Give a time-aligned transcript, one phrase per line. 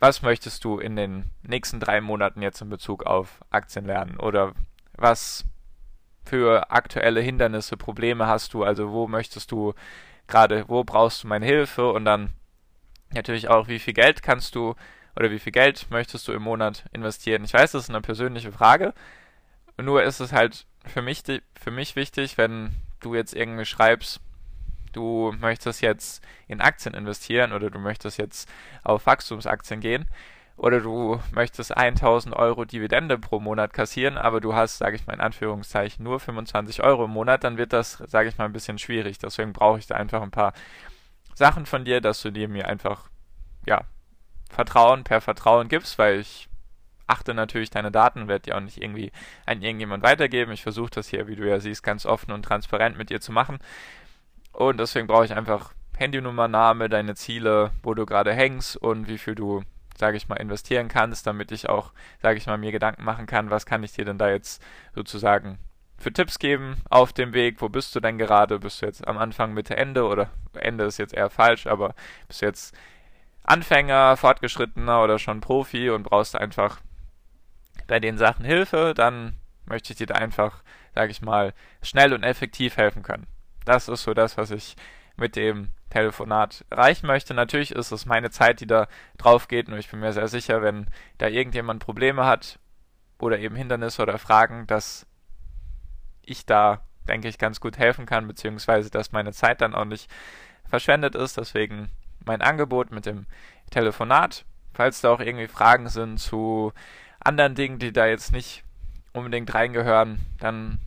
[0.00, 4.18] was möchtest du in den nächsten drei Monaten jetzt in Bezug auf Aktien lernen?
[4.18, 4.52] Oder
[4.96, 5.46] was
[6.26, 8.64] für aktuelle Hindernisse, Probleme hast du?
[8.64, 9.72] Also wo möchtest du
[10.26, 12.34] gerade, wo brauchst du meine Hilfe und dann
[13.12, 14.74] natürlich auch, wie viel Geld kannst du
[15.16, 17.44] oder wie viel Geld möchtest du im Monat investieren.
[17.44, 18.94] Ich weiß, das ist eine persönliche Frage,
[19.80, 21.22] nur ist es halt für mich,
[21.54, 22.70] für mich wichtig, wenn
[23.00, 24.20] du jetzt irgendwie schreibst,
[24.92, 28.48] du möchtest jetzt in Aktien investieren oder du möchtest jetzt
[28.82, 30.06] auf Wachstumsaktien gehen,
[30.56, 35.14] oder du möchtest 1000 Euro Dividende pro Monat kassieren, aber du hast, sage ich mal
[35.14, 38.78] in Anführungszeichen, nur 25 Euro im Monat, dann wird das, sage ich mal, ein bisschen
[38.78, 39.18] schwierig.
[39.18, 40.52] Deswegen brauche ich da einfach ein paar
[41.34, 43.08] Sachen von dir, dass du dir mir einfach,
[43.66, 43.82] ja,
[44.54, 46.48] Vertrauen per Vertrauen gibst, weil ich
[47.06, 49.12] achte natürlich deine Daten, werde die auch nicht irgendwie
[49.44, 50.52] an irgendjemand weitergeben.
[50.52, 53.32] Ich versuche das hier, wie du ja siehst, ganz offen und transparent mit dir zu
[53.32, 53.58] machen.
[54.52, 59.18] Und deswegen brauche ich einfach Handynummer, Name, deine Ziele, wo du gerade hängst und wie
[59.18, 59.62] viel du
[59.96, 63.50] sage ich mal, investieren kannst, damit ich auch, sage ich mal, mir Gedanken machen kann,
[63.50, 64.62] was kann ich dir denn da jetzt
[64.94, 65.58] sozusagen
[65.96, 67.60] für Tipps geben auf dem Weg?
[67.60, 68.58] Wo bist du denn gerade?
[68.58, 71.94] Bist du jetzt am Anfang, Mitte, Ende oder Ende ist jetzt eher falsch, aber
[72.26, 72.76] bist du jetzt
[73.44, 76.80] Anfänger, Fortgeschrittener oder schon Profi und brauchst einfach
[77.86, 79.36] bei den Sachen Hilfe, dann
[79.66, 80.62] möchte ich dir da einfach,
[80.94, 83.26] sage ich mal, schnell und effektiv helfen können.
[83.64, 84.76] Das ist so das, was ich
[85.16, 87.34] mit dem Telefonat erreichen möchte.
[87.34, 90.62] Natürlich ist es meine Zeit, die da drauf geht, und ich bin mir sehr sicher,
[90.62, 92.58] wenn da irgendjemand Probleme hat
[93.18, 95.06] oder eben Hindernisse oder Fragen, dass
[96.22, 100.10] ich da, denke ich, ganz gut helfen kann, beziehungsweise dass meine Zeit dann auch nicht
[100.68, 101.36] verschwendet ist.
[101.36, 101.90] Deswegen
[102.26, 103.26] mein Angebot mit dem
[103.70, 104.44] Telefonat.
[104.72, 106.72] Falls da auch irgendwie Fragen sind zu
[107.20, 108.64] anderen Dingen, die da jetzt nicht
[109.12, 110.78] unbedingt reingehören, dann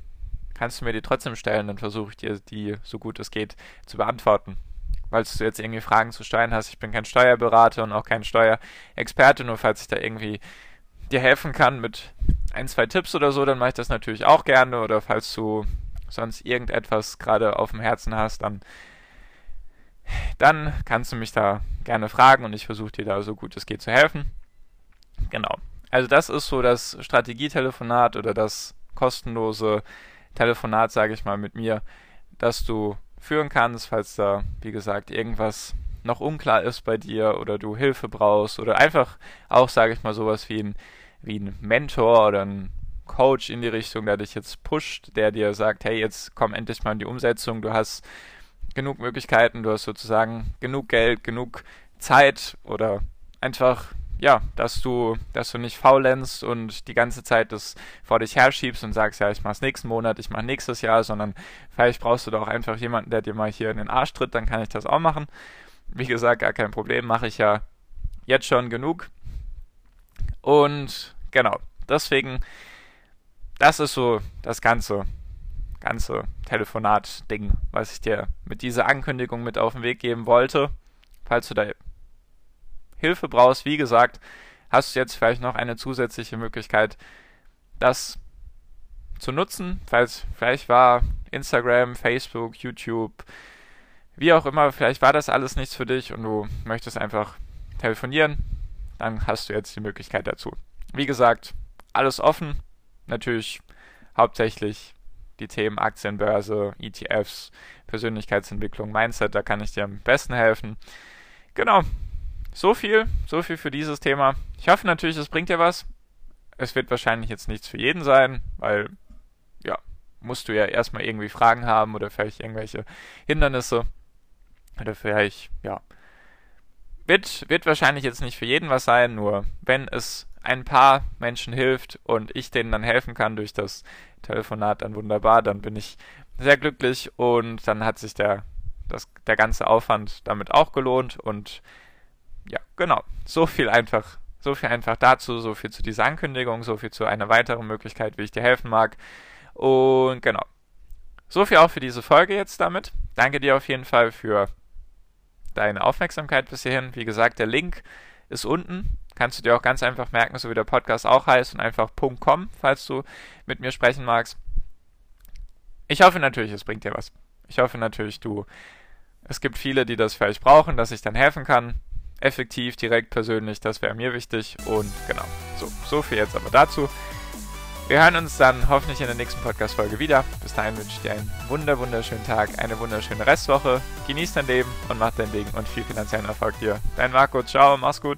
[0.54, 3.56] kannst du mir die trotzdem stellen, dann versuche ich dir die so gut es geht
[3.86, 4.58] zu beantworten
[5.10, 6.70] weil du jetzt irgendwie Fragen zu Steuern hast.
[6.70, 10.40] Ich bin kein Steuerberater und auch kein Steuerexperte, nur falls ich da irgendwie
[11.12, 12.14] dir helfen kann mit
[12.54, 14.82] ein, zwei Tipps oder so, dann mache ich das natürlich auch gerne.
[14.82, 15.66] Oder falls du
[16.10, 18.62] sonst irgendetwas gerade auf dem Herzen hast, dann,
[20.38, 23.66] dann kannst du mich da gerne fragen und ich versuche dir da so gut es
[23.66, 24.32] geht zu helfen.
[25.30, 25.56] Genau.
[25.90, 29.84] Also das ist so das Strategietelefonat oder das kostenlose
[30.36, 31.82] Telefonat, sage ich mal, mit mir,
[32.38, 37.58] dass du führen kannst, falls da, wie gesagt, irgendwas noch unklar ist bei dir oder
[37.58, 39.18] du Hilfe brauchst oder einfach
[39.50, 40.76] auch, sage ich mal, sowas wie ein,
[41.22, 42.70] wie ein Mentor oder ein
[43.06, 46.84] Coach in die Richtung, der dich jetzt pusht, der dir sagt, hey, jetzt komm endlich
[46.84, 48.06] mal in die Umsetzung, du hast
[48.78, 51.64] genug Möglichkeiten, du hast sozusagen genug Geld, genug
[51.98, 53.02] Zeit oder
[53.42, 53.88] einfach
[54.20, 58.84] ja, dass du, dass du nicht faulenzst und die ganze Zeit das vor dich herschiebst
[58.84, 61.36] und sagst, ja, ich mach's nächsten Monat, ich mach nächstes Jahr, sondern
[61.74, 64.46] vielleicht brauchst du doch einfach jemanden, der dir mal hier in den Arsch tritt, dann
[64.46, 65.28] kann ich das auch machen.
[65.88, 67.62] Wie gesagt, gar kein Problem, mache ich ja
[68.26, 69.10] jetzt schon genug.
[70.42, 72.40] Und genau, deswegen,
[73.60, 75.06] das ist so das ganze,
[75.80, 80.72] ganze Telefonat-Ding, was ich dir mit dieser Ankündigung mit auf den Weg geben wollte.
[81.26, 81.66] Falls du da
[82.98, 84.20] Hilfe brauchst, wie gesagt,
[84.70, 86.98] hast du jetzt vielleicht noch eine zusätzliche Möglichkeit,
[87.80, 88.20] das
[89.20, 93.24] zu nutzen, falls vielleicht war Instagram, Facebook, YouTube,
[94.16, 97.36] wie auch immer, vielleicht war das alles nichts für dich und du möchtest einfach
[97.80, 98.38] telefonieren,
[98.98, 100.52] dann hast du jetzt die Möglichkeit dazu.
[100.94, 101.54] Wie gesagt,
[101.94, 102.60] alles offen,
[103.06, 103.62] natürlich
[104.16, 104.96] hauptsächlich
[105.40, 107.52] die Themen Aktienbörse, ETFs,
[107.88, 110.78] Persönlichkeitsentwicklung, Mindset, da kann ich dir am besten helfen.
[111.54, 111.82] Genau,
[112.54, 114.36] so viel, so viel für dieses Thema.
[114.58, 115.86] Ich hoffe natürlich, es bringt dir was.
[116.58, 118.90] Es wird wahrscheinlich jetzt nichts für jeden sein, weil,
[119.64, 119.78] ja,
[120.20, 122.84] musst du ja erstmal irgendwie Fragen haben oder vielleicht irgendwelche
[123.28, 123.86] Hindernisse.
[124.80, 125.82] Oder vielleicht, ja.
[127.06, 131.54] Wird, wird wahrscheinlich jetzt nicht für jeden was sein, nur wenn es ein paar Menschen
[131.54, 133.84] hilft und ich denen dann helfen kann durch das
[134.22, 135.98] Telefonat, dann wunderbar, dann bin ich
[136.40, 138.44] sehr glücklich und dann hat sich der,
[138.88, 141.62] das, der ganze Aufwand damit auch gelohnt und
[142.50, 143.04] ja, genau.
[143.26, 147.04] So viel einfach, so viel einfach dazu, so viel zu dieser Ankündigung, so viel zu
[147.04, 148.96] einer weiteren Möglichkeit, wie ich dir helfen mag.
[149.54, 150.46] Und genau.
[151.28, 152.94] So viel auch für diese Folge jetzt damit.
[153.16, 154.48] Danke dir auf jeden Fall für
[155.56, 156.96] deine Aufmerksamkeit bis hierhin.
[156.96, 157.84] Wie gesagt, der Link
[158.30, 158.98] ist unten.
[159.16, 161.90] Kannst du dir auch ganz einfach merken, so wie der Podcast auch heißt und einfach
[162.20, 163.04] .com, falls du
[163.46, 164.38] mit mir sprechen magst.
[165.88, 167.12] Ich hoffe natürlich, es bringt dir was.
[167.48, 168.46] Ich hoffe natürlich, du,
[169.24, 171.82] es gibt viele, die das vielleicht brauchen, dass ich dann helfen kann
[172.20, 174.58] effektiv, direkt, persönlich, das wäre mir wichtig.
[174.66, 175.26] Und genau,
[175.58, 176.90] so, so viel jetzt aber dazu.
[177.88, 180.26] Wir hören uns dann hoffentlich in der nächsten Podcast-Folge wieder.
[180.44, 183.80] Bis dahin wünsche ich dir einen wunder, wunderschönen Tag, eine wunderschöne Restwoche.
[184.08, 186.80] Genieß dein Leben und mach dein Ding und viel finanziellen Erfolg dir.
[186.98, 188.18] Dein Marco, ciao, mach's gut.